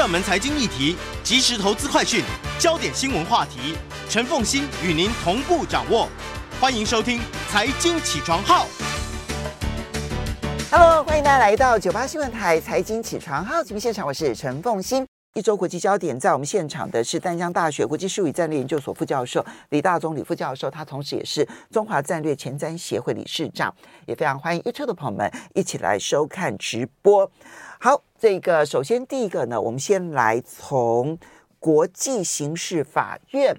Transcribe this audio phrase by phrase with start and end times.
[0.00, 2.24] 热门财经议题，即时投资快讯，
[2.58, 3.76] 焦点新闻话题，
[4.08, 6.08] 陈凤欣与您同步掌握。
[6.58, 7.18] 欢迎收听
[7.50, 8.64] 《财经起床号》。
[10.70, 15.06] Hello，欢迎大家来到九八新闻台《财经起床号》节目现场，我是陈凤欣。
[15.34, 23.72] 一周国际焦点，在我们现场的是丹江大学国际事务与战略研究所副教授李大宗李副教授，他同时也是中华战略前瞻协会理事长。
[24.06, 27.30] 也非常欢迎 YouTube 的朋友们一起来收看直播。
[27.80, 28.02] 好。
[28.20, 31.18] 这个首先第一个呢，我们先来从
[31.58, 33.58] 国际刑事法院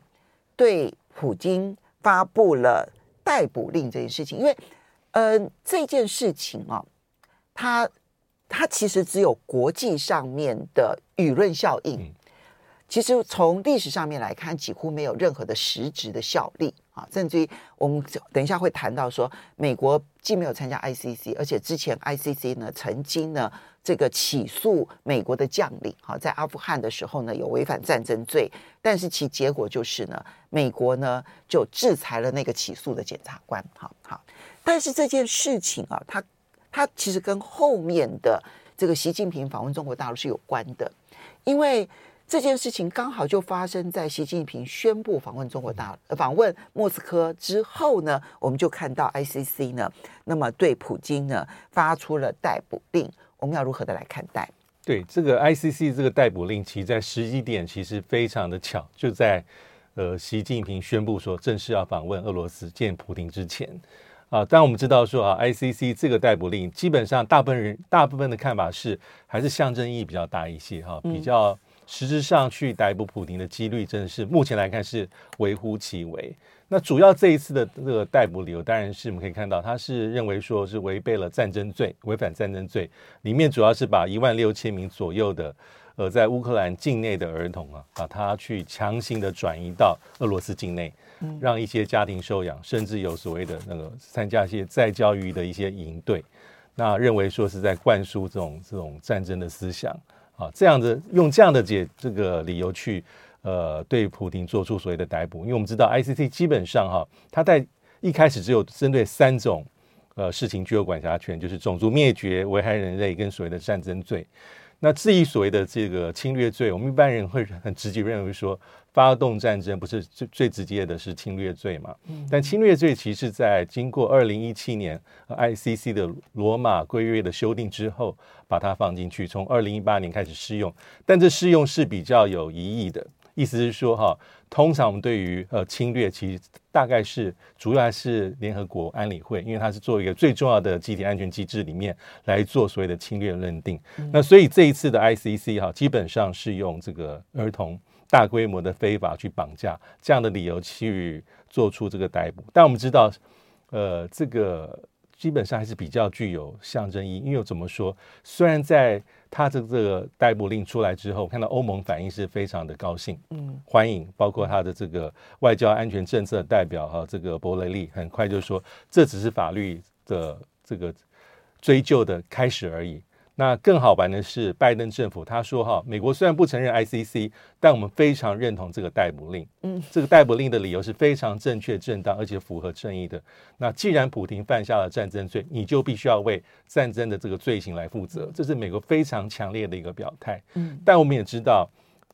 [0.55, 2.87] 对普京发布了
[3.23, 4.55] 逮捕令这件事情，因为
[5.13, 6.85] 呃这件事情啊，
[7.55, 7.89] 它
[8.47, 12.13] 它其实只有国际上面的舆论效应，
[12.87, 23.51] 其实从历史上面来看，几乎没有任何的实质的效力啊，甚至于我们等一下会谈到说，美国既没有参加 ICC，而且之前 ICC 呢曾经呢。
[23.83, 28.51] 这个起诉美国的将领，哈，在阿富汗的时候呢，有违反战争罪，
[28.81, 34.21] 但是其结果就是呢，美国呢就制裁了那个起诉的检察官，好好。
[34.63, 36.23] 但是这件事情啊，它
[36.71, 38.41] 它其实跟后面的
[38.77, 40.91] 这个习近平访问中国大陆是有关的，
[41.43, 41.89] 因为
[42.27, 49.91] 这件事情刚好就发生在习近平宣布访问中国大陆、访问莫斯科之后呢，我们就看到 ICC 呢，
[50.25, 53.11] 那么对普京呢发出了逮捕令。
[53.41, 54.47] 我们要如何的来看待？
[54.85, 59.43] 对这个 ICC 这个逮捕令，其实在时机点其实非常的巧，就在
[59.95, 63.67] 呃习近平宣布说正式要访问俄罗斯见普京之前
[64.29, 64.45] 啊。
[64.45, 75.09] 当然我们知道说啊，ICC 这个逮捕令，基本上大部分人大部分的看法是还是象征意义比较大一些哈，比较实质上去逮捕普京的几率，真的是目前来看是
[75.39, 76.35] 微乎其微。
[76.73, 82.89] 那主要这一次的这个逮捕理由，当然是我们可以看到，他是认为说是违背了战争罪，违反战争罪，
[83.23, 85.53] 里面主要是把一万六千名左右的
[85.97, 90.93] 呃在乌克兰境内的儿童啊，把他去强行的转移到俄罗斯境内，
[91.41, 96.23] 让一些家庭收养，甚至有所谓的那个参加一些再教育的一些营队，
[96.73, 99.91] 那认为说是在灌输这种这种战争的思想
[100.37, 103.03] 啊，这样子用这样的解这个理由去。
[103.41, 107.65] 呃，对普丁做出所谓的逮捕，因为我们知道 ICC 基本上哈，它在
[107.99, 109.65] 一开始只有针对三种
[110.15, 114.25] 呃事情具有管辖权，就是种族灭绝、危害人类跟所谓的战争罪。
[114.83, 118.59] 那至于所谓的这个侵略罪，我们一般人会很直接认为说，
[118.93, 121.95] 发动战争不是最最直接的是侵略罪嘛？
[122.31, 128.17] 但侵略罪其实，在经过二零一七年 ICC 的罗马规约的修订之后，
[128.47, 130.73] 把它放进去，从二零一八年开始适用，
[131.05, 133.05] 但这适用是比较有疑义的。
[133.41, 134.15] 意思是说，哈，
[134.51, 136.39] 通常我们对于呃侵略，其实
[136.71, 143.79] 大概是主要还是联合国安理会，因为它是作为一个最重要的集体安全机制里面来做所谓的侵略认定。
[143.97, 147.79] 嗯、那所以这一次的 ICC 哈，基本上是用这个儿童
[148.09, 152.43] 大规模的非法去绑架这样的理由去做出这个逮捕。
[152.53, 153.11] 但我们知道，
[153.71, 154.77] 呃，这个
[155.17, 170.93] 基本上还是比较具有象征意义，因为怎么说，虽然在他这个逮捕令出来之后，看到欧盟反应是非常的高兴，嗯，欢迎，包括他的这个外交安全政策代表哈，这个博雷利很快就说，这只是法律的这个
[171.61, 173.01] 追究的开始而已。
[173.41, 179.47] 那更好玩的是，拜登政府他说哈，美国虽然不承认 ICC，但我们非常认同这个逮捕令。
[179.63, 183.19] 嗯，这个逮捕令的理由是非常正确、正当，而且符合正义的。
[183.57, 188.29] 那既然普廷犯下了战争罪，你就必须要为战争的这个罪行来负责。
[188.31, 190.39] 这是美国非常强烈的一个表态。
[190.53, 191.67] 嗯，但我们也知道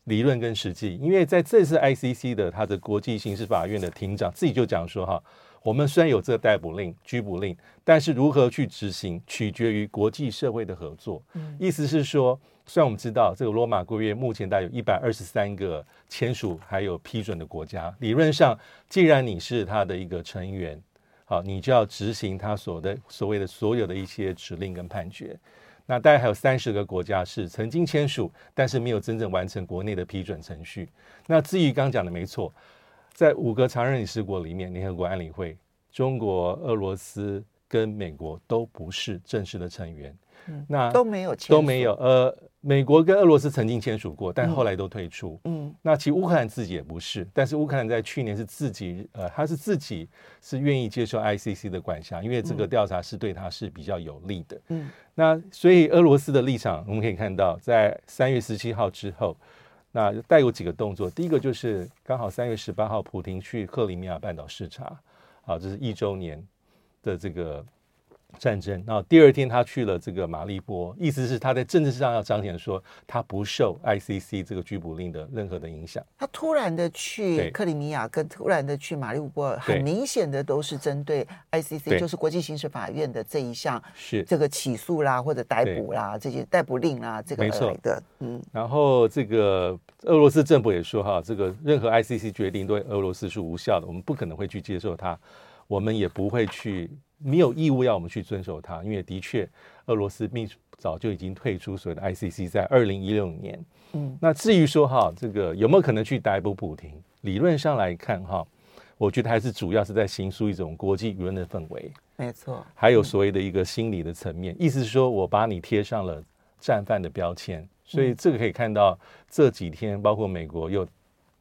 [0.06, 5.21] 理论跟实际，因为在这次 ICC 的他的国际刑事法院的庭长自己就讲说哈。
[5.63, 11.21] 我们虽然有这个逮捕令、拘捕令，但是如何去执行，取决于国际社会的合作。
[11.33, 18.57] 嗯，意思是说，虽然我们知道这个罗马规约目前大概有一百二十三个签署还有批准的国家，理论上，
[18.88, 20.81] 既然你是他的一个成员，
[21.25, 25.38] 好，你就要执行他所的所谓的所有的一些指令跟判决。
[25.86, 30.88] 那大概还有三十个国家是曾经签署，但是没有真正完成国内的批准程序。
[31.25, 32.53] 那至于刚讲的没错。
[33.17, 35.57] 在五个常任理事国里面，联合国安理会，
[35.91, 40.15] 中国、俄罗斯跟美国都不是正式的成员，
[40.45, 41.95] 嗯、那都没有签，都没有。
[41.95, 45.39] 呃，美国跟俄罗斯曾经签署过，但后来都退出。
[45.45, 50.07] 嗯，那其实乌克兰自己也不是，但是乌克兰在去年是自己，呃，他是自己
[50.39, 54.61] 是愿意接受 ICC 的管辖，因为这个调查是对他是比较有利的。
[54.67, 59.35] 嗯，那所以俄罗斯的立场，我们可以看到，在三月十七号之后，
[59.92, 61.10] 那带有几个动作。
[61.10, 64.86] 第一个就是刚好三月十八号，普京去克里米亚半岛视察，
[65.45, 66.45] 啊，这是一周年
[67.01, 67.66] 的这个。
[68.38, 76.03] 战争，然后第二天他去了这个马利波，意思是他在政治上要彰显说他不受 ICC 这个拘捕令的任何的影响。
[76.19, 88.03] 他突然的去克里米亚，跟突然的去马利波，很明显的都是针对 ICC，就是国际刑事法院的这一项是这个起诉啦或者逮捕啦这些逮捕令啦这个没错的。
[88.19, 95.18] 嗯，然后这个俄罗斯政府也说哈，这个任何 ICC 决定对俄罗斯是无效的，我们不可能会去接受它，
[95.68, 96.91] 我们也不会去。
[97.17, 99.47] 没有义务要我们去遵守它，因为的确，
[99.85, 100.47] 俄罗斯秘
[100.77, 103.65] 早就已经退出所谓的 ICC，在二零一六年。
[103.93, 106.91] 嗯，那至于说哈，这个有没有可能去逮捕普京？
[107.21, 108.45] 理论上来看哈，
[108.97, 111.91] 我觉得还是主要是在形塑一种国际舆论的氛围。
[112.15, 116.23] 没错，还有所谓的一个心理的层面，意思是说我把你贴上了
[116.59, 118.97] 战犯的标签，所以这个可以看到
[119.29, 120.87] 这几天，包括美国又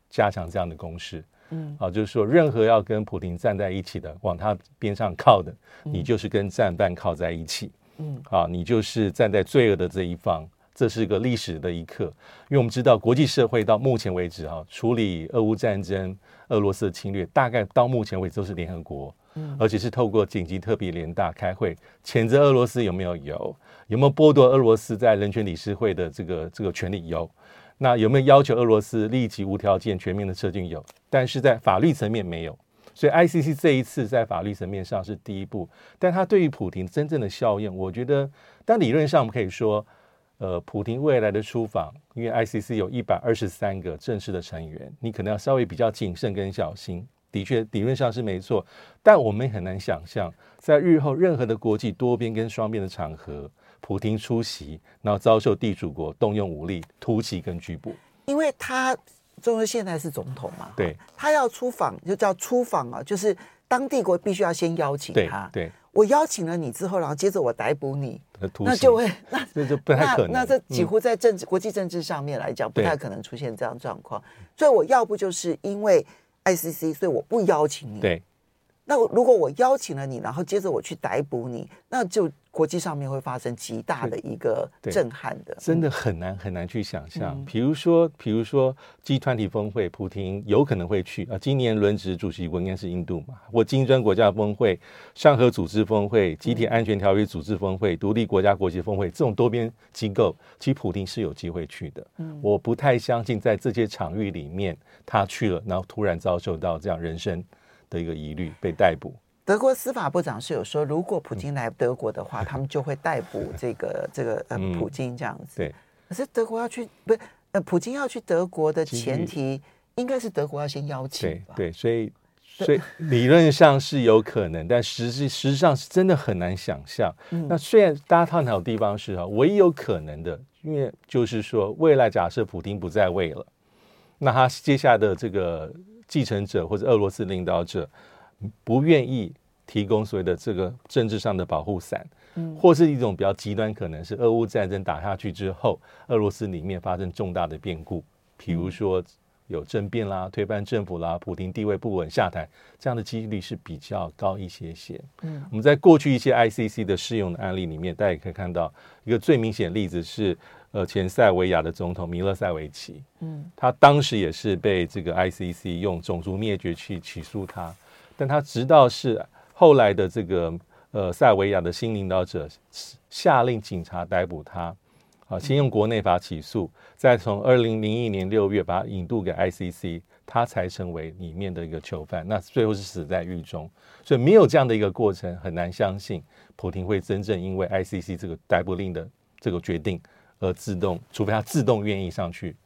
[0.08, 1.22] 加强这样的攻势。
[1.50, 5.54] 嗯，啊，就是说，任何要跟普亭站在一起的，往他边上靠的，
[5.84, 7.70] 你就是跟战犯靠在一起。
[7.98, 10.44] 嗯，啊，你就是站在罪恶的这一方，
[10.74, 12.04] 这是个历史的一刻。
[12.48, 16.16] 因为我们知道，国际社会到目前为止，哈，处理俄乌战争、
[16.48, 23.16] 俄罗斯的侵略，大概到目前为止都是联合国，嗯，而且是透过紧急特别联大开会，谴责俄罗斯有没有？
[23.16, 23.56] 有，
[23.86, 27.06] 有没有剥夺俄罗斯在人权理事会的这个这个权利？
[27.06, 27.30] 有。
[27.78, 30.68] 那有没有要求俄罗斯立即无条件全面的撤军？
[30.68, 32.58] 有，但是在法律层面没有。
[32.94, 35.68] 所以 ICC 这一次在法律层面上是第一步，
[35.98, 38.30] 但它对于普亭真正的效应，我觉得，
[38.64, 39.86] 但理论上我们可以说，
[40.38, 47.06] 呃，普亭未来的出访，因为 ICC 有一百二十三个正式的成员，你可能要稍微比较谨慎跟小心。
[47.30, 48.64] 的确，理论上是没错，
[49.02, 53.50] 但我们很难想象，在日后任何的国际多边跟双边的场合。
[53.80, 57.94] 普亭出席，然后遭受地主国动用武力突袭跟拘捕，
[58.24, 58.96] 因为他
[59.42, 63.36] 中国现在是总统嘛，对，他要出访就叫出访啊，就是
[63.68, 65.72] 当地国必须要先邀请他，对，对。
[65.92, 68.20] 我邀请了你之后，然后接着我逮捕你，
[68.58, 74.22] 那就会 那这就不太可能，那，那这几乎在政治、嗯、国际政治上面来讲，不太可能出现这样状况，
[74.58, 76.04] 所以我要不就是因为
[76.44, 78.22] ICC，所以我不邀请你，对，
[78.84, 82.30] 那如果我邀请了你，然后接着我去逮捕你，那就。
[82.56, 87.44] 国际上面会发生极大的一个震撼的，真的很难很难去想象。
[87.44, 91.36] 比如说，比如说 G 团体峰会，普京有可能会去啊。
[91.36, 94.80] 今年轮值主席国应该是印度嘛，或金砖国家峰会、
[95.14, 102.06] 上合组织峰会、集体安全条约组织峰会、独立国家国际峰会这种多边机构，其实普京是有机会去的。
[102.40, 104.74] 我不太相信在这些场域里面
[105.04, 107.44] 他去了，然后突然遭受到这样人身
[107.90, 109.14] 的一个疑虑被逮捕。
[109.46, 115.58] 德国司法部长是有说，如果普京来德国的话， 他们就会逮捕这个 这个呃普京这样子。
[115.58, 115.72] 对。
[116.08, 117.20] 可是德国要去不是
[117.52, 119.62] 呃普京要去德国的前提，
[119.94, 121.54] 应该是德国要先邀请吧？
[121.56, 122.12] 对对，所以
[122.42, 127.14] 所以理论上是有可能，但实际实际上是真的很难想象。
[127.48, 133.46] 那虽然大家探讨的地方是哈，唯一有可能的，因为就是说未来假设普京不在位了，
[134.18, 135.72] 那他接下来的这个
[136.08, 137.88] 继承者或者俄罗斯领导者。
[138.64, 139.32] 不愿意
[139.66, 145.78] 提供所谓的这个政治上的保护伞，嗯，或是一种比较极端，可能是俄乌战争打下去之后，
[146.08, 148.04] 俄罗斯里面发生重大的变故，
[148.36, 149.02] 比如说
[149.48, 155.00] 有政变啦、推翻政府啦、普京地位不稳下台，这样的几率是比较高一些些。
[155.22, 158.72] 嗯，我们在过去一些 ICC 的适用的案例里面，大家也可以看到
[159.04, 160.36] 一个最明显的例子是，
[160.72, 167.74] 呃，前塞维亚的总统米勒塞维奇，嗯，他当时也是被这个 ICC 用种族灭绝去起诉他。
[168.16, 170.52] 但他直到是后来的这个
[170.90, 172.48] 呃塞维亚的新领导者
[173.10, 174.74] 下令警察逮捕他，
[175.28, 182.26] 啊，先用国内法起诉，再从二零零一年六月把他引渡给 ICC，他才成为里面的一个囚犯。
[182.26, 183.70] 那最后是死在狱中，
[184.02, 186.22] 所以没有这样的一个过程，很难相信
[186.54, 189.08] 普廷会真正因为 ICC 这个逮捕令的
[189.40, 190.00] 这个决定
[190.38, 192.56] 而自动，除非他自动愿意上去。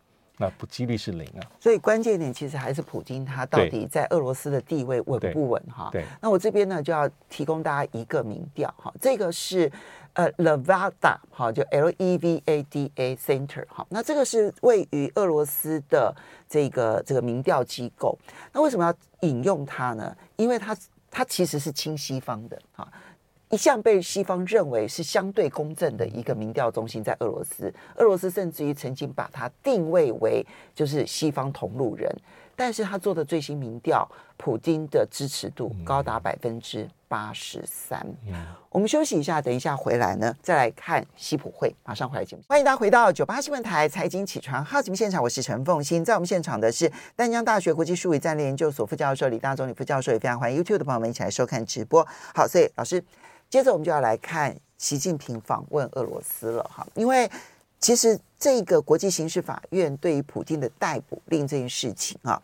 [0.41, 5.91] 那不几率是零啊，所以关键点其实还是普京他到底在俄罗斯的地位稳不稳哈？
[5.93, 9.71] 对，那我这边呢就要提供大家一个民调哈，这个是
[10.15, 16.17] 呃 Levada 哈，就 L E V A D A Center 哈，那这个是位于俄罗斯的
[16.49, 18.19] 这个这个民调机构。
[18.51, 20.17] 那为什么要引用它呢？
[20.37, 20.75] 因为它
[21.11, 22.91] 它其实是亲西方的哈。
[23.50, 32.09] 一向被西方认为是相对公正的一个民调中心，在俄罗斯，俄罗斯甚至于曾经把它定位为就是西方同路人。
[32.54, 38.07] 但是他做的最新民调，普京的支持度高达百分之八十三。
[38.69, 41.75] 我们休息一下，等一下回来呢，再来看西普会。
[41.85, 52.07] 马上回来节目，欢迎大家回到九八新闻台财经起床号节目现场，我是陈凤欣，在我们现场的是丹江大学国际数位战略研究所副教授李大中李副教授，也非常欢迎 YouTube 的朋友们一起来收看直播。
[52.35, 53.02] 好，所以老师，
[53.50, 57.30] 接着我们就要来看习近平访问俄罗斯了哈，因为。
[57.83, 62.38] 其实这个国际刑事法院对于普京的逮捕令这件事情啊，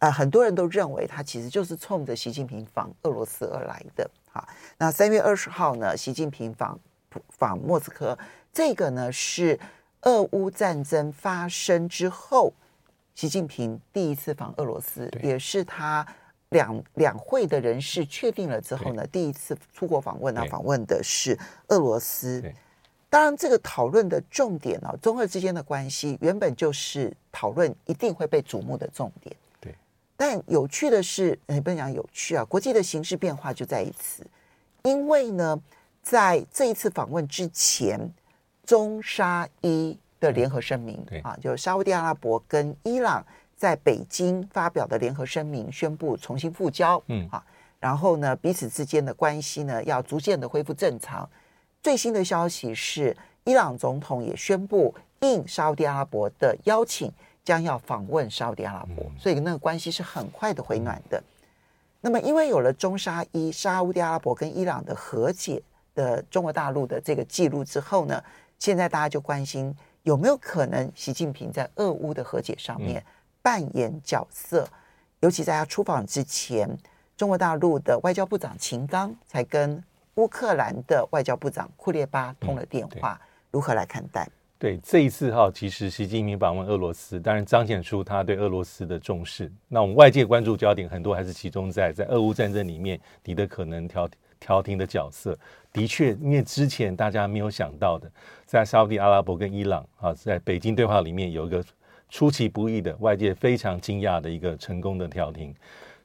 [0.00, 4.06] 呃，很多人都认为他其实就是冲着习近平访俄罗斯而来的。
[4.30, 6.78] 哈，那三月二十号呢，习近平访
[7.30, 8.18] 访莫斯科，
[8.52, 9.58] 这个呢是
[10.02, 12.52] 俄乌战争发生之后，
[13.14, 16.06] 习近平第一次访俄罗斯，也是他
[16.52, 22.42] 两两会的人士确定了之后呢，第一次出国访问啊，访问的是俄罗斯。
[23.10, 29.36] 当然，这个讨论的重点哦，中俄之间的关系原本就是讨论一定会被瞩目的重点。
[29.60, 29.74] 对。
[30.16, 34.26] 但有趣的是，也不能讲有趣啊，国际的形势变化就在于此。
[34.84, 35.60] 因为呢，
[36.02, 38.00] 在这一次访问之前，
[38.64, 43.22] 中沙伊的联合声明啊，就沙乌地阿拉伯跟伊朗
[43.62, 47.00] 在北京发表的联合声明，宣布重新复交。
[47.06, 47.40] 嗯啊，
[47.78, 51.30] 然后呢，彼此之间的关系呢，要逐渐的恢复正常。
[51.80, 57.12] 最新的消息是，伊朗总统也宣布应沙乌地阿拉伯的邀请，
[57.44, 61.22] 将要访问沙乌地阿拉伯，所以那个关系是很快的回暖的。
[62.00, 65.62] 那么，因为有了中沙伊沙乌地阿拉伯跟伊朗的和解
[65.94, 68.20] 的中国大陆的这个记录之后呢，
[68.58, 73.00] 现在大家就关心有没有可能习近平在俄乌的和解上面
[73.42, 74.66] 扮演角色，
[75.20, 76.78] 尤其在他出访之前，
[77.16, 79.82] 中国大陆的外交部长秦刚才跟。
[80.16, 84.28] 乌克兰的外交部长库列巴通了电话，嗯、如何来看待？
[84.58, 89.50] 对这一次哈，其实习近平访问俄罗斯，当然彰显出他对俄罗斯的重视。
[89.68, 94.06] 那我们外界关注焦点很多还是集中在在俄乌战争里面，你的可能调
[94.38, 95.34] 调停的角色。
[95.72, 98.06] 的确，因为之前大家没有想到的，
[98.44, 101.64] 在沙乌地阿拉伯跟伊朗啊，在北京对话里面有一个
[102.12, 105.54] 出其不意的、外界非常惊讶的一个成功的调停。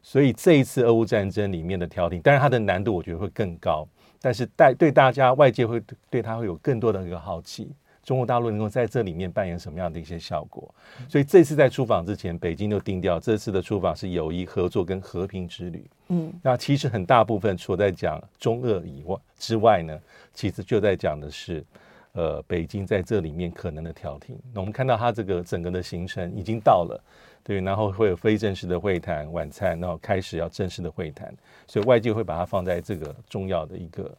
[0.01, 3.85] 所以这一次俄乌战争里面的调停，当然它的难度我觉得会更高。
[4.21, 7.69] 但是带对大家外界会对它会有更多的一个好奇，
[8.05, 10.73] 中国大陆能够在这里面扮演什么样的一些效果？
[11.09, 15.85] 所以这次在出访之前，北京就定调，这次的出访是友谊合作跟和平之旅。
[16.07, 19.99] 嗯，那其实很大部分除了在讲中俄以外之外呢，
[20.33, 21.61] 其实就在讲的是，
[22.17, 24.35] 呃，北京在这里面可能的调停。
[24.51, 26.99] 那我们看到他这个整个的行程已经到了。
[27.43, 31.31] 对，然后会有非正式的会谈、晚餐，然后开始要正式的会谈，
[31.67, 34.11] 所以外界会把它放在这个重要的一个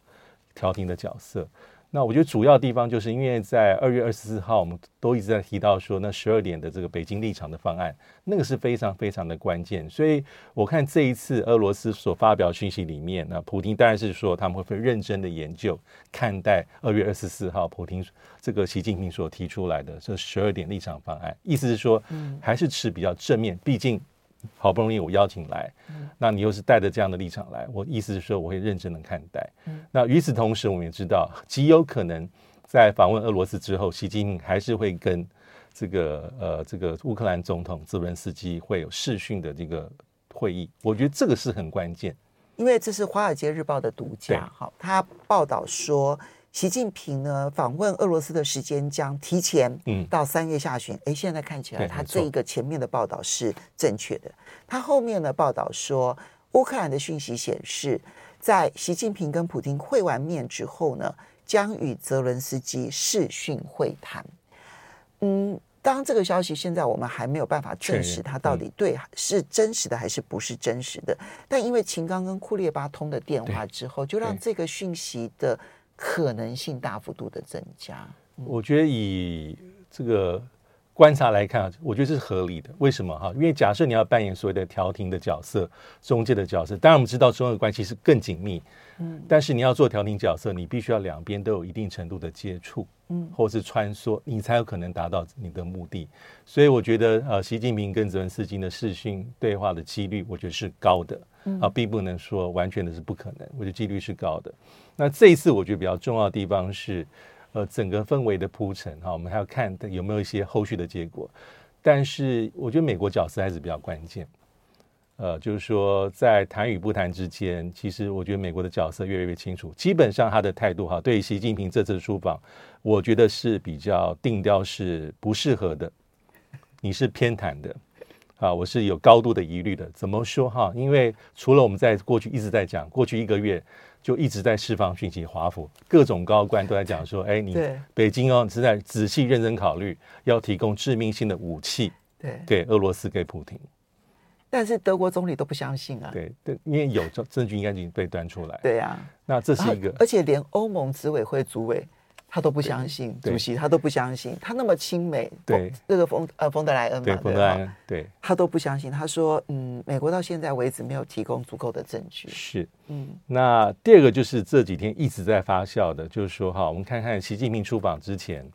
[0.55, 1.45] 调停的角色。
[1.91, 9.89] 那我觉得主要地方就是因为在二月二十四号，我们都一直在提到说，那十二点的这个北京立场的方案，那个是非常非常的关键。
[9.89, 15.79] 所以我看这一次俄罗斯所发表讯息里面，那普京当然是说他们会认真的研究
[16.13, 18.05] 看待二月二十四号普京
[18.41, 22.03] 这个习近平所提出来的这十二点立场方案，意思是说
[22.39, 23.99] 还是持比较正面，毕竟。
[24.57, 25.73] 好不容易我邀请来，
[26.17, 29.49] 那你又是带着这样的立场来，我意思是说我会认真的看待。
[29.91, 32.29] 那与此同时，我们也知道 极有可能
[32.65, 35.27] 在访问俄罗斯之后，习近平还是会跟
[35.73, 39.91] 这个呃这个乌克兰总统泽伦斯基会有视讯的这个
[40.33, 40.71] 会议。
[40.83, 42.17] 我觉得这个是很关键，
[42.57, 44.49] 因为这是《华尔街日报》的独家。
[44.55, 46.19] 好，他报道说。
[46.59, 50.93] 习近平呢访问俄罗斯的时间将提前，嗯，到三月下旬。
[50.97, 54.29] 哎、嗯，现在看起来他这一个前面的报道是正确的。
[54.67, 56.19] 他后面的报道说，
[56.55, 58.01] 乌克兰的讯息显示，
[58.41, 61.15] 在习近平跟普京会完面之后呢，
[61.47, 64.27] 将与泽伦斯基视讯会谈。
[65.21, 71.17] 嗯，当这个消息现在我们还没有办法证实它到底对是真实的还是不是真实的。
[71.47, 75.57] 但因为秦刚跟库列巴通的电话之后，就让这个讯息的。
[76.01, 79.59] 可能性大幅度的增加，我觉得以
[79.91, 80.41] 这个
[80.95, 82.71] 观察来看，我觉得这是合理的。
[82.79, 83.33] 为什么哈？
[83.35, 85.69] 因为假设你要扮演所谓的调停的角色、
[86.01, 88.63] 中介的角色，当然我们知道中俄关系是更紧密，
[88.99, 96.09] 嗯，但是你要做调停角色，你必须要两边都有一定程度的接触，嗯，或是穿梭，你才有可能达到你的目的。
[96.47, 101.21] 所以我觉得，呃，习近平跟泽连斯基的视讯对话的几率，我觉得是高的。
[101.63, 104.53] 啊，并不能说完全的是不可能，我觉得几率是高的。
[105.01, 107.07] 那这一次我觉得比较重要的地方是，
[107.53, 111.31] 呃，整个氛围的铺陈哈，我们还要看有没有一些后续的结果。
[111.81, 114.27] 但是我觉得美国角色还是比较关键。
[115.19, 119.73] 呃，就是说在谈与不谈之间，其实我觉得美国的角色越来越清楚。
[119.77, 122.37] 基本上他的态度哈，对习近平这次出访，
[122.83, 125.91] 我觉得是比较定调，是不适合的。
[126.81, 127.75] 你是偏袒的
[128.39, 129.89] 啊，我是有高度的疑虑的。
[129.93, 130.73] 怎么说哈？
[130.75, 133.63] 因为除了我们在过去一直在讲，过去一个月
[134.03, 137.57] 就一直在释放讯息，华府各种高官都在讲说，哎，你
[137.95, 143.59] 北京哦，你是在仔细认真考虑要提供致命性的武器，对，给俄罗斯给普廷。
[144.51, 146.11] 但是德国总理都不相信啊。
[146.13, 148.59] 对对，因为有证证据应该已经被端出来。
[148.63, 151.87] 对呀、啊，那这是一个，而且连欧盟执委会主委。
[152.31, 158.91] 他都不相信，主席他都不相信，他那么亲美，对这个冯呃冯德莱恩嘛，对，冯德莱恩，对，他都不相信。
[158.93, 162.29] 他说，嗯，美国到现在为止没有提供足够的证据。
[162.29, 168.47] 是，嗯，那第二个就是这几天一直在发酵的，就是说哈，我们看看习近平出访之前，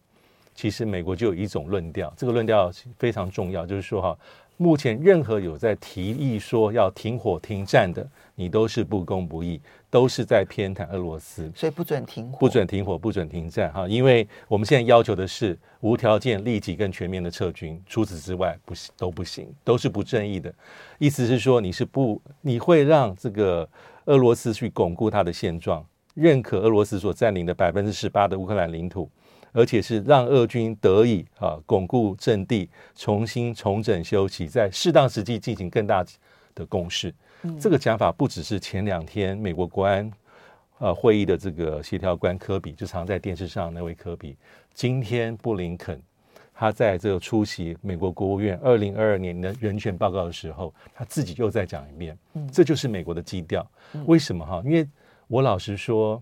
[0.53, 4.17] 其实美国就有一种论调，这个论调非常重要，就是说哈。
[4.57, 13.87] 目前任何有在提议说要停火停战的，你都是不公不义，都是在偏袒俄罗斯，所以不准停火，不准停火，不准停战哈。
[13.87, 20.53] 因为我们现在要求的是无条件、立即跟全面的撤军，除此之外不行都不行，都是不正义的。
[20.99, 23.67] 意思是说你是不，你会让这个
[24.05, 29.09] 俄罗斯去巩固它的现状，认可俄罗斯所占领的百分之十八的乌克兰领土。
[29.53, 36.03] 而且是让俄军得以啊巩固阵地，重新重整休息，在适当时机进行更大
[36.53, 37.13] 的攻势。
[37.43, 40.11] 嗯、这个讲法不只是前两天美国国安
[40.79, 44.35] 呃会议的这个协调官科比，就常在电视上那位科比，
[44.73, 46.01] 今天布林肯
[46.53, 52.17] 他在这个出席美国国务院二零二二年的人权报告的时候，他自己又再讲一遍。
[52.33, 53.65] 嗯、这就是美国的基调。
[54.07, 54.61] 为什么哈？
[54.65, 54.87] 因为
[55.27, 56.21] 我老实说。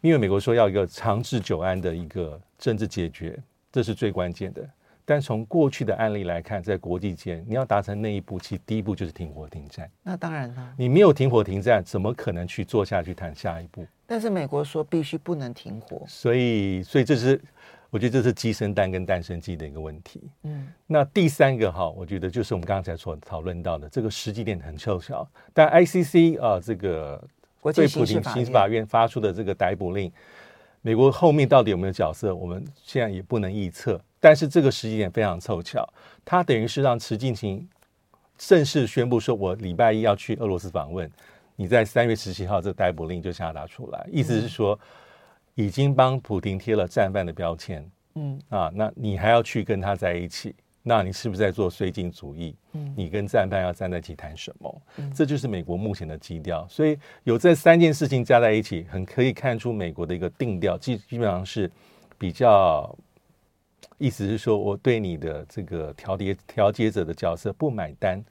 [0.00, 3.36] 因为美国说要一个长治久安的一个政治解决，
[3.72, 4.68] 这是最关键的。
[5.04, 9.90] 但从过去的案例来看，在国际间，你要达成那一步，其实第一步就是停火停战。
[10.02, 13.86] 那当然了，你没有停火停战，怎么可能去做下去谈下一步？
[14.06, 17.40] 但是美国说必须不能停火，所以，所以这是
[17.88, 20.30] 我觉得这是鸡生蛋跟蛋生鸡的一个问题。
[20.42, 27.26] 嗯，那第三个哈，我觉得就是我们刚才所讨论到的这个时机点很凑巧，但 ICC 啊这个。
[27.72, 30.10] 对普丁刑事法院发出的这个逮捕令，
[30.82, 34.00] 美国后面到底有没有角色，我们现在也不能预测。
[34.20, 35.88] 但是这个时间点非常凑巧，
[36.24, 37.68] 他等于是让习近平
[38.36, 41.10] 正式宣布说，我礼拜一要去俄罗斯访问。
[41.60, 44.78] 你在三月十七号这个逮捕令就下达出来，意思是说
[45.56, 47.84] 已经帮普京贴了战犯的标签。
[48.14, 50.54] 嗯啊，那你还要去跟他在一起？
[50.88, 52.56] 那你是不是在做绥靖主义？
[52.72, 54.82] 嗯，你跟战犯要站在一起谈什么？
[54.96, 56.66] 嗯，这就是美国目前的基调。
[56.66, 61.70] 所以有这三件事情加在一起，很可以看出美国的一个定调，基基本上是
[62.16, 62.96] 比较，
[63.98, 68.24] 意思是说我对你的这个调节调节者的角色不买单，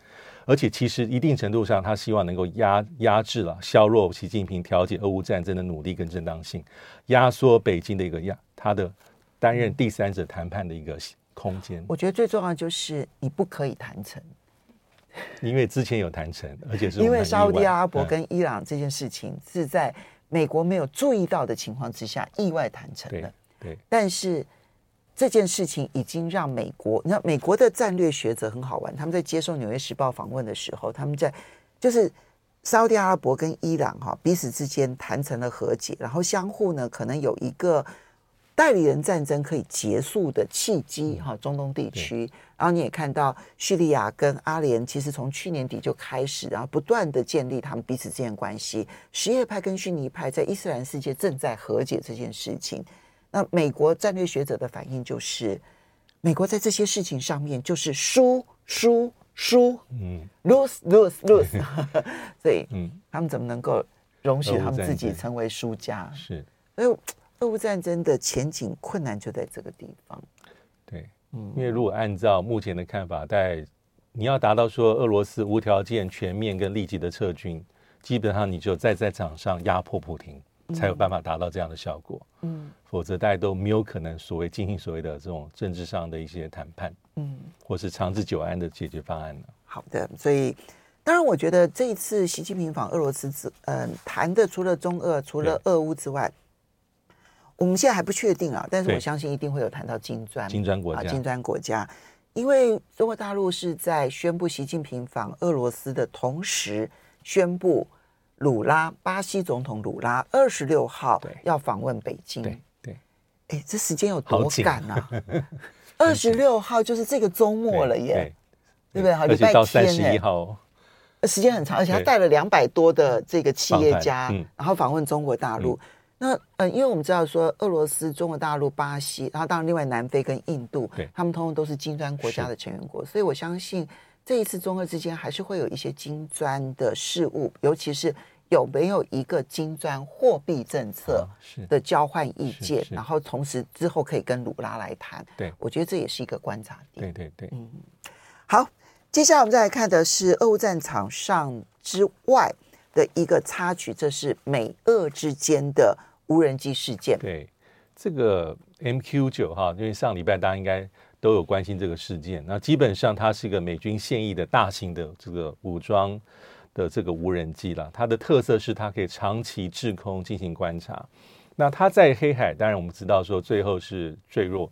[0.46, 6.63] 而且其实一定程度上，他希望能够压压制了削弱习近平调解俄乌战争的努力跟正当性，
[7.06, 8.91] 压缩北京的一个压他的
[9.38, 10.98] 担任第三者谈判的一个。
[11.39, 14.19] 空间，我觉得最重要就是你不可以谈成，
[15.39, 19.93] 因为之前有谈成，而且是因为沙乌地阿拉伯跟伊朗这件事情是在
[20.30, 23.32] 美国没有注意到的情况之下意外谈成的。
[23.60, 24.43] 对，对，但是
[25.15, 31.32] 这件事情已经让美国，你知道美国的战略学者很好玩，他们在接受《纽约时报》访问的时候，他们在
[31.80, 32.12] 就是
[32.63, 37.86] 沙乌地阿拉伯跟伊朗哈彼此之间谈成了和解，然后相互呢可能有一个。
[38.58, 42.28] 代理人战争可以结束的契机，哈，中东地区。
[42.58, 48.88] 然后你也看到叙利亚跟阿联，其实从去年底就开始，然后不断的建立他们彼此之间关系。
[49.12, 52.84] 什叶派跟逊尼派在伊斯兰世界正在和解这件事情。
[53.30, 55.62] 那美国战略学者的反应就是，
[56.22, 61.63] 美国在这些事情上面就是输输输，嗯，lose lose lose。
[62.41, 63.86] 所以，嗯，他们怎么能够
[64.24, 66.12] 容许他们自己成为输家？
[66.15, 66.43] 是，
[66.76, 66.98] 所以。
[67.39, 70.21] 俄乌战争的前景困难就在这个地方。
[70.86, 73.65] 对，嗯，因为如果按照目前的看法，在
[74.12, 77.63] 你要达到说俄罗斯无条件、全面跟立即的撤军，
[78.02, 80.41] 基本上你就再在场上压迫普丁，
[80.73, 82.19] 才有办法达到这样的效果。
[82.41, 89.45] 嗯，否则大家都没有可能所谓进行所谓的这种政治上的一些谈判，嗯，或是长治久安的解决方案呢。
[89.65, 90.56] 好的，所以
[91.04, 96.32] 当然，我觉得这一次习近平访俄罗斯之，嗯，谈的除了中俄、除了俄乌之外。
[97.58, 101.89] 我们现在还不确定啊，但是我相信一定会有谈到金砖、金砖国家、金砖国家，
[102.34, 106.89] 因为中国大陆是在宣布习近平访俄罗斯的同时，
[107.24, 107.88] 宣布
[108.38, 112.43] 鲁拉巴西总统鲁拉二十六号要访问北京。
[112.43, 112.98] 对对，
[113.48, 115.10] 哎，这时间有多赶啊？
[115.98, 118.32] 二十六号就是这个周末了耶，
[118.93, 119.02] 对。
[119.02, 119.13] 不对？
[119.15, 120.56] 好，礼拜天到三十一号，
[121.24, 125.74] 时间很长，而且他带了两百多的这个企业家，嗯、然后访问中国大陆。
[125.74, 125.80] 嗯、
[126.17, 133.88] 那嗯，因为我们知道说，俄罗斯、中国大陆、巴西，然后当然另外南非跟印度，对他们通通都是金砖国家的成员国，所以我相信
[134.25, 138.13] 这一次中俄之间还是会有一些金砖的事务，尤其是
[138.49, 141.27] 有没有一个金砖货币政策
[141.69, 145.25] 的交换意见，然后同时之后可以跟鲁拉来谈。
[145.38, 147.13] 对，我觉得这也是一个观察点。
[147.13, 147.69] 对对对，嗯，
[148.45, 148.67] 好。
[149.10, 152.53] 接下来我们再来看的是俄乌战场上之外
[152.97, 157.15] 的一个插曲，这是美俄之间的无人机事件。
[157.19, 157.47] 对，
[157.95, 162.43] 这个 MQ 九哈，因为上礼拜大家应该都有关心这个事件。
[162.47, 166.19] 那基本上它是一个美军现役的大型的这个武装
[166.73, 167.88] 的这个无人机了。
[167.93, 171.05] 它的特色是它可以长期滞空进行观察。
[171.55, 174.71] 那它在黑海，当然我们知道说最后是坠落。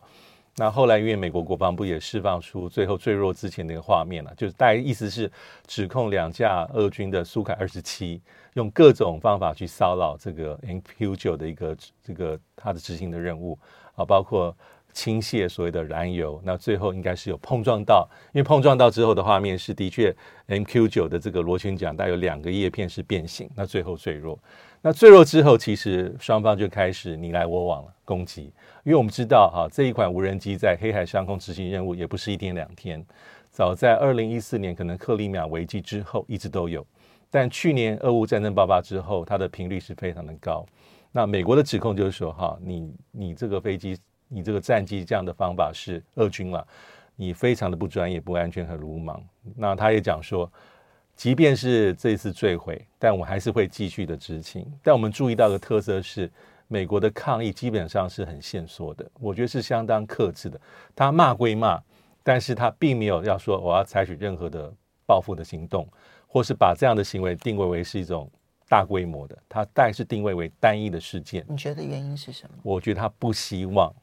[0.58, 5.30] 那后来，因为美国国防部也释放出最后坠落之前的一个画面了，就是大概意思是
[5.68, 8.22] 指控两架俄军的苏凯二十七
[8.54, 13.60] 用各种方法去骚扰这个 MQ 九的一个这个它的执行的任务
[13.96, 14.56] 啊，包括
[14.94, 16.42] 倾泻所谓的燃油。
[16.42, 20.16] 那最后应该是有碰撞到，因为碰撞到之后的画面是的确
[20.48, 24.40] MQ 九的这个螺旋桨带有两个叶片是变形，那最后坠落。
[24.88, 33.04] 那坠落之后，其实双方就开始你来我往了攻击，因为我们知道哈，这一款无人机在黑海上空执行任务也不是一天两天，
[33.50, 36.86] 早在二零一四年可能克里米亚危机之后一直都有，
[37.32, 40.64] 但去年俄乌战争爆发之后，它的频率是非常的高。
[41.12, 46.64] 那美国的指控就是说哈，你你这个飞机，你这个战机这样的方法是俄军了，
[47.16, 49.20] 你非常的不专业、不安全和鲁莽。
[49.56, 50.48] 那他也讲说。
[51.16, 54.66] 即便是这次坠毁，但我还是会继续的执勤。
[54.84, 56.30] 但我们注意到的特色是，
[56.68, 60.60] 美国的抗议基本上是很限缩的，我觉得是相当克制的。
[60.96, 61.82] 他骂归骂，
[62.22, 64.72] 但是他并没有要说我要采取任何的
[65.06, 65.88] 报复的行动，
[66.28, 68.30] 或是把这样的行为定位为是一种
[68.68, 69.38] 大规模的。
[69.48, 71.46] 他但是定位为单一的事件。
[71.48, 72.56] 你觉得原因是什么？
[72.62, 73.94] 我觉得他不希望，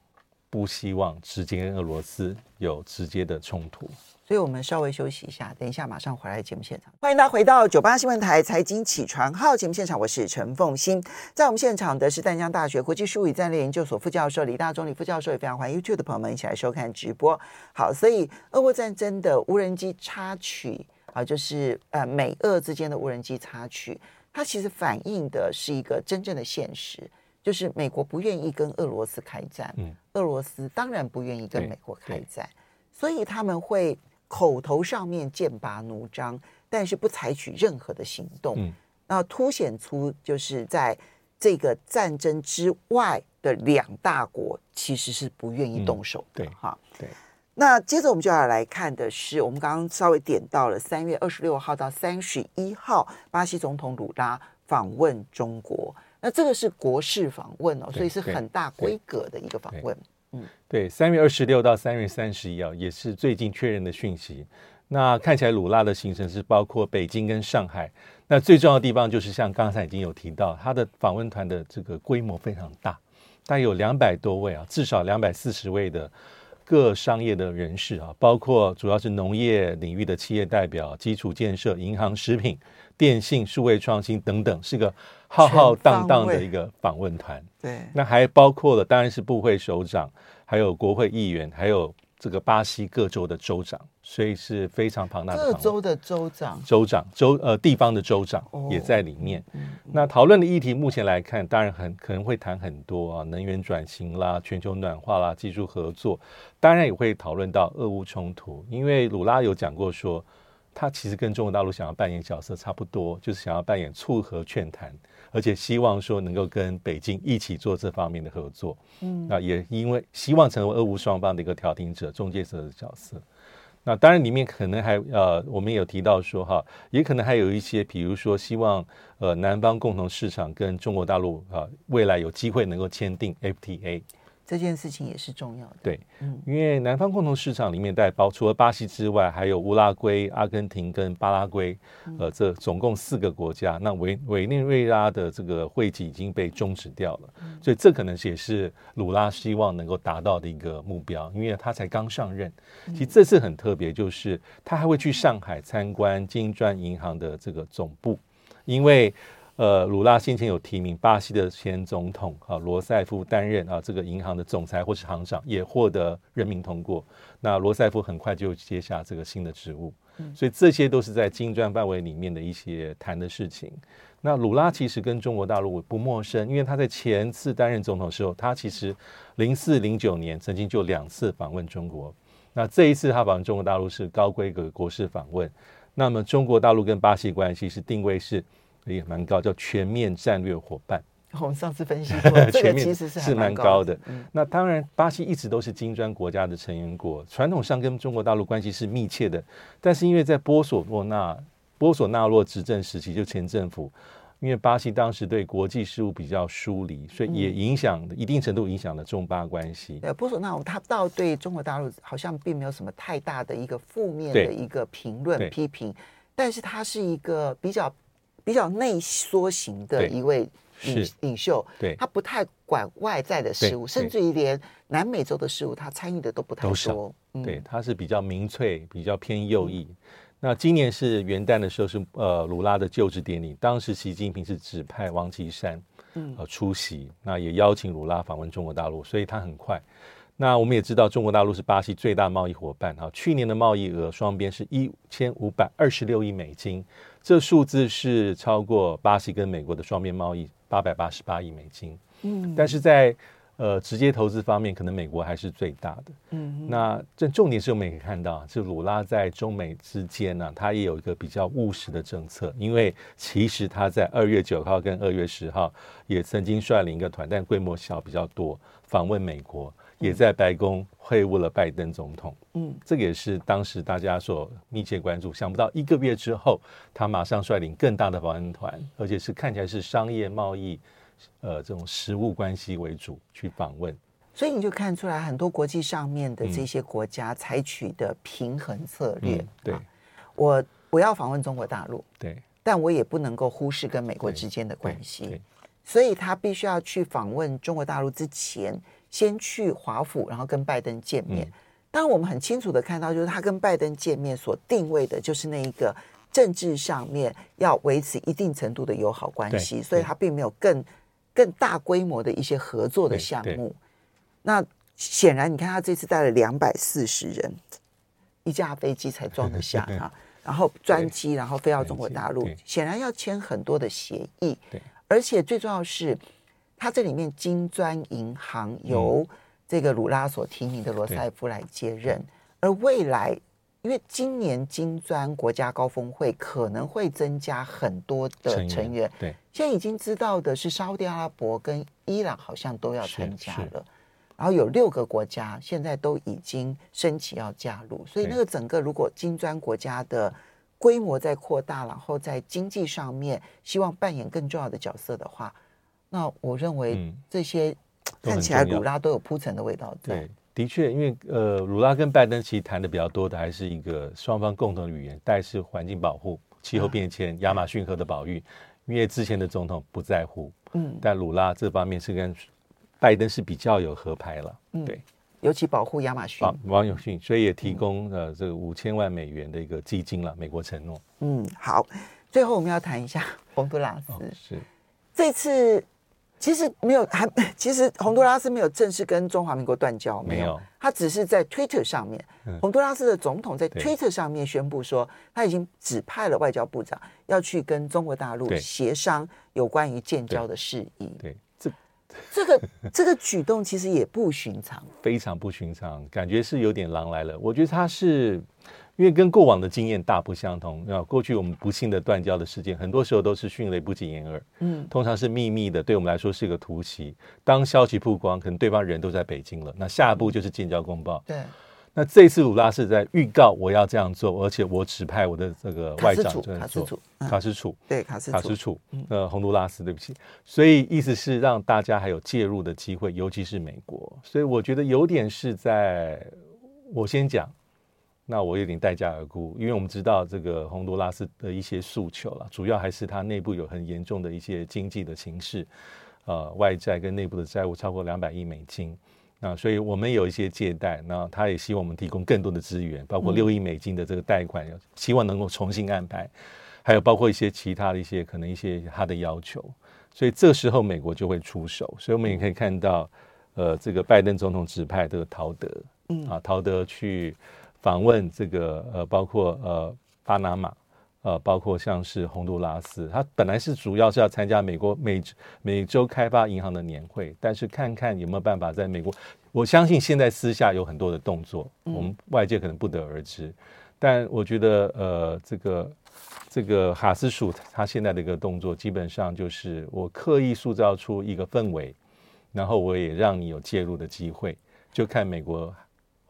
[0.48, 3.90] 不希望直接跟俄罗斯有直接的冲突。
[4.32, 6.90] 所以我们稍微休息一下，等一下马上回来节目现场。
[6.98, 11.04] 欢迎大家回到九八新闻台财经起床号节目现场，我是陈凤欣。
[11.34, 17.38] 在我们现场的是淡江大学国际术语战略研究所副教授李大中李副教授，也非常欢迎 YouTube 的朋友们一起来收看直播。
[17.74, 24.00] 好，所以俄乌战争的无人机插曲啊，就是呃美俄之间的无人机插曲，
[24.32, 27.06] 它其实反映的是一个真正的现实，
[27.42, 32.48] 就是美国不愿意跟俄罗斯开战，嗯，俄罗斯当然不愿意跟美国开战，
[32.90, 33.98] 所以他们会。
[34.32, 36.40] 口头上面剑拔弩张，
[36.70, 38.72] 但是不采取任何的行动，嗯，
[39.06, 40.96] 那凸显出就是在
[41.38, 47.08] 这个战争之外的两大国其实是不愿意动手的，哈、嗯，对。
[47.52, 59.94] 那接着我们就要来看的是，我们刚刚稍微点到了三月二十六号到三十一号，巴西总统鲁拉访问中国，那这个是国事访问哦，所以是很大规格的一个访问。
[60.68, 64.46] 对，三月二十六到三月三十一啊，也是最近确认的讯息。
[64.88, 67.90] 那看起来鲁拉的行程是包括北京跟上海。
[68.26, 72.92] 那最重要的地方就是像刚才已经有提到，他的访问团的这个规模非常大，
[73.46, 76.10] 大概有两百多位啊，至少两百四十位的
[76.64, 82.58] 各商业的人士啊，包括主要是农业领域的企业代表、基础建设、银行、食品、
[82.96, 84.92] 电信、数位创新等等，是个
[85.34, 87.42] 浩浩荡荡的一个访问团。
[87.58, 90.10] 对，那还包括了，当然是部会首长，
[90.44, 95.42] 还有国会议员，还有这个巴西各州的州长，所以是非常庞大的。
[95.42, 99.42] 各州的州长、州长、州呃地方的州长也在里面。
[99.54, 106.20] 哦、那讨论的议题目前来看，当然很可能会谈很多啊，能源转型啦、全球暖化啦、技术合作，
[106.60, 110.22] 当然也会讨论到俄乌冲突，因为鲁拉有讲过说，
[110.74, 114.92] 他其实跟中国大陆想要扮演角色差不多，就是想要扮演促和劝谈。
[115.32, 123.20] 而且希望说能够跟北京一起做这方面的合作，嗯，那也因为希望成为俄乌双方的一个调停者、中介者的角色。
[123.84, 128.84] 那当然里面可能还呃，我们有提到说哈，也可能还有一些，比如说希望
[129.18, 134.00] 呃南方共同市场跟中国大陆啊未来有机会能够签订 FTA。
[134.52, 141.74] 这件事情也是重要的，对，嗯，因为南方共同市场里面带包除了巴西之外，还有乌拉圭、阿根廷跟巴拉圭，
[142.18, 143.78] 呃，这总共四个国家。
[143.80, 147.30] 那委委内瑞拉的这个会籍已经被终止掉了，
[147.62, 152.52] 所以这可能也是鲁拉希望能够达到的一个目标，因为他才刚上任。
[152.88, 158.18] 其实这次很特别，就是他还会去上海参观金砖银行的这个总部，
[158.66, 159.14] 因为。
[159.62, 167.04] 呃，鲁拉先前有提名巴西的前总统啊罗塞夫担任啊这个银行的总裁或是行长，也获得任命通过。
[167.38, 169.94] 那罗塞夫很快就接下这个新的职务。
[170.34, 173.70] 所以这些都是在金砖范围里面的一些谈的事情。
[174.20, 178.92] 那鲁拉其实跟中国大陆不陌生，因为他在前次担任总统的时候，他其实
[179.36, 182.12] 零四零九年曾经就两次访问中国。
[182.52, 185.48] 那这一次他访问中国大陆是高规格国事访问。
[185.94, 188.42] 那么中国大陆跟巴西关系是定位是
[188.84, 191.02] 也蛮高，叫全面战略伙伴。
[191.40, 193.98] 我们上次分析过， 这个其实是是蛮高的。
[194.32, 199.42] 那当然，巴西一直都是金砖国家的成员国，传统上跟中国大陆关系是密切的。
[199.80, 201.34] 但是因为在波索诺纳
[201.78, 203.90] 波索纳洛执政时期，就前政府，
[204.40, 210.00] 因为巴西当时对国际事务比较疏离，所以也影响一定程度影响了中巴关系。
[210.02, 215.94] 呃，波索纳洛他倒对中国大陆好像并没有什么太大的一个负面的一个评论批评，
[216.34, 217.90] 但是他是一个比较
[218.44, 220.48] 比较内缩型的一位。
[220.84, 227.14] 领领袖，对，他不太管外在的事物，甚至于连南美洲的事物，他参与的都不太多。
[227.34, 229.86] 嗯、对，他是比较民粹，比较偏右翼。
[229.88, 229.96] 嗯、
[230.40, 235.80] 那今年是元旦的时候是呃鲁拉的就职典礼，当时习近平是指派王岐山
[236.14, 239.80] 嗯呃出席，那也邀请鲁拉访问中国大陆，所以他很快。
[240.36, 246.84] 那我们也知道，中国大陆是巴西最大贸易伙伴哈，去年的贸易额双边是一千五百二十六亿美金，
[247.22, 250.48] 这数字是超过巴西跟美国的双边贸易。
[250.72, 253.14] 八百八十八亿美金，嗯，但是在
[253.58, 265.70] 呃直接投资方面，可能美国还是最大的，嗯，那这重点是我们也可以看到，就鲁拉在中美之间呢、啊，他也有一个比较务实的政策，因为其实他在二月九号跟二月十号
[266.06, 269.70] 也曾经率领一个团，但规模小比较多，访问美国。
[270.02, 275.32] 也在白宫会晤了拜登总统，嗯，这个也是当时大家所密切关注。
[275.32, 276.60] 想不到一个月之后，
[276.92, 280.80] 他马上率领更大的访问团，而且是看起来是商业贸易，
[281.40, 283.96] 呃，这种实务关系为主去访问。
[284.34, 289.36] 所以你就看出来，很多国际上面的这些国家采取的平衡策略。
[289.36, 289.74] 嗯、对，
[290.34, 295.40] 我我要访问中国大陆，对，但我也不能够忽视跟美国之间的关系，
[295.84, 298.76] 所以他必须要去访问中国大陆之前。
[299.12, 301.46] 先去华府，然后跟拜登见面。
[301.92, 305.94] 当然，我们很清楚的看到，就是他跟拜登见面所定位的，就是那一个
[306.32, 310.82] 政治上面要维持一定程度的友好关系，所以他并没有更
[311.34, 313.76] 更大规模的一些合作的项目。
[314.40, 314.64] 那
[314.96, 317.54] 显然，你看他这次带了两百四十人，
[318.44, 320.10] 一架飞机才装得下他，
[320.42, 324.56] 然后专机，然后飞到中国大陆，显然要签很多的协议。
[325.06, 326.16] 而且最重要是。
[326.82, 329.24] 他这里面金砖银行由
[329.68, 332.20] 这个鲁拉所提名的罗塞夫来接任，
[332.58, 333.38] 而未来
[333.82, 343.84] 因为今年金砖国家高峰会可能会增加很多的成员，对，现在已经知道的是沙乌地阿拉伯跟伊朗好像都要参加了，
[344.36, 350.34] 然后有六个国家现在都已经申请要加入，所以那个整个如果金砖国家的
[350.78, 355.54] 规模在扩大，然后在经济上面希望扮演更重要的角色的话。
[356.14, 357.74] 那我认为这些
[358.20, 359.96] 看起来鲁拉都有铺陈的味道。
[360.02, 368.44] 对，的确，因为呃，鲁拉跟拜登其实谈的比较多的还是一个双方共同的语言，但是环境保护、气候变迁、亚马逊河的保育，
[368.84, 370.52] 因为之前的总统不在乎。
[370.74, 372.36] 嗯，但鲁拉这方面是跟
[373.00, 374.58] 拜登是比较有合拍了。
[374.72, 375.00] 嗯，对，
[375.40, 376.46] 尤其保护亚马逊。
[376.46, 381.00] 啊，亚马逊，所以也提供呃这个五千万美元的一个基金了，美国承诺。
[381.20, 381.86] 嗯，好，
[382.30, 384.12] 最后我们要谈一下洪都拉斯。
[384.12, 384.58] 哦，是
[385.14, 385.82] 这次。
[386.42, 387.24] 其实没有，还
[387.56, 392.22] 其实洪都拉斯没有正式跟中华民国断交，没有，他只是在 Twitter 上面，
[392.60, 401.14] 洪都拉斯的总统在 Twitter 上面宣布说，他已经指派了外交部长要去跟中国大陆协商有关于建交的事宜。
[401.16, 401.70] 对，这
[402.32, 407.38] 这个这个举动其实也不寻常，非常不寻常，感觉是有点狼来了。
[407.38, 408.42] 我觉得他是。
[409.02, 417.12] 因为跟过往的经验大不相同啊，过去我们不幸的断交的事件，很多时候都是迅雷不及掩耳，嗯，通常是秘密的，对我们来说是一个突袭。
[417.42, 421.20] 当消息曝光，可能对方人都在北京了，那下一步就是建交公报。
[421.26, 421.42] 对，
[421.92, 427.00] 那这次鲁拉是在预告我要这样做，而且我指派我的这个外长这样做。
[427.18, 430.14] 卡斯楚，对，卡斯卡斯楚，呃，洪都拉斯，对不起。
[430.44, 434.16] 所以意思是让大家还有介入的机会，尤其是美国。
[434.22, 436.24] 所以我觉得有点是在，
[436.94, 437.50] 我先讲。
[438.24, 445.66] 那我有点待价而沽，因为我们知道这个洪都拉斯的一些诉求了，主要还是它内部有很严重的一些经济的形势，
[446.24, 448.96] 呃，外债跟内部的债务超过两百亿美金，
[449.40, 456.30] 那所以我们有一些借贷，那他也希望我们提供更多的资源，包括六亿美金的这个贷款，希望能够重新安排，
[456.84, 459.62] 还有包括一些其他的一些可能一些他的要求，
[460.14, 463.10] 所以这时候美国就会出手，所以我们也可以看到，
[463.54, 465.68] 呃，这个拜登总统指派这个陶德，
[466.08, 466.28] 嗯。
[466.28, 467.36] 啊，陶德去。
[467.82, 470.72] 访问这个呃，包括呃巴拿马，
[471.22, 475.22] 呃，包括像是洪都拉斯，他本来是主要是要参加美国美
[475.60, 479.12] 美洲开发银行的年会，但是看看有没有办法在美国，
[479.50, 483.54] 我相信现在私下有很多的动作，我们外界可能不得而知，嗯、
[483.98, 485.92] 但我觉得呃，这个
[486.48, 491.94] 这个哈斯署他现在的一个动作，基本上就是我刻意塑造出一个氛围，
[492.52, 494.56] 然后我也让你有介入的机会，
[494.92, 495.74] 就看美国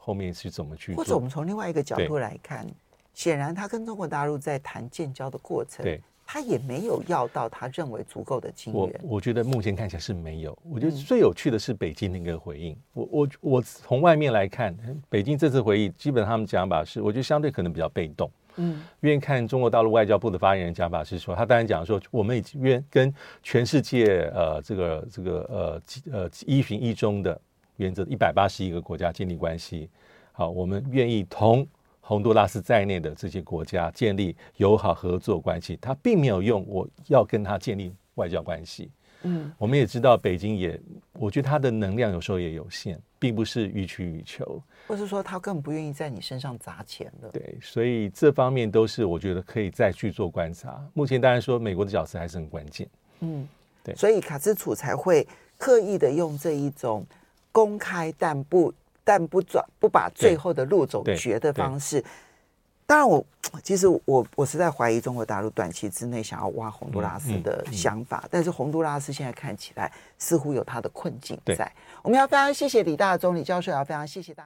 [0.04, 1.02] 后面是怎么去做。
[1.02, 2.66] 或者我们从另外一个角度来看。
[3.14, 8.82] 显然，他跟中国大陆在谈建交的过程，对，他也没有要到他认为足够的金援。
[8.82, 10.58] 我我觉得目前看起来是没有。
[10.62, 12.72] 我觉得最有趣的是北京的一个回应。
[12.72, 14.74] 嗯、我我我从外面来看，
[15.10, 18.30] 北京这次回应，基本上他们讲法是，我觉得相对可能比较被动。
[18.56, 23.12] 嗯，因为看中国大陆外交部的发言人讲法是说，他当然讲说，我们已经愿跟
[23.42, 27.38] 全世界呃这个这个呃呃一循一中的
[27.82, 29.90] 原则，一百八十一个国家建立关系。
[30.32, 31.66] 好，我们愿意同。
[32.04, 38.90] 洪都拉斯在内的这些国家建立友好合作关系，他并没有用我要跟他建立外交关系。
[39.22, 40.78] 嗯，我们也知道北京也，
[41.12, 47.30] 我觉得他的能量有时候也有限，并不是予取予求，或是说他更不愿意在你身上砸钱了。
[47.30, 50.84] 对，所以这方面都是我觉得可以再去做观察。
[50.94, 52.86] 目前当然说美国的角色还是很关键。
[53.20, 53.48] 嗯，
[53.84, 57.06] 对，所以卡兹楚才会刻意的用这一种
[57.52, 58.72] 公开但不。
[59.04, 62.00] 但不转不把最后的路走绝的方式，
[62.86, 63.26] 当然我
[63.60, 71.68] 其实我我实在怀疑中国大陆短期之内想要挖洪都拉斯的想法，嗯嗯嗯、但是洪都拉斯现在看起来似乎有它的困境在。
[72.00, 74.40] 我们要非常谢谢李大中李教授，也要非常谢谢大家。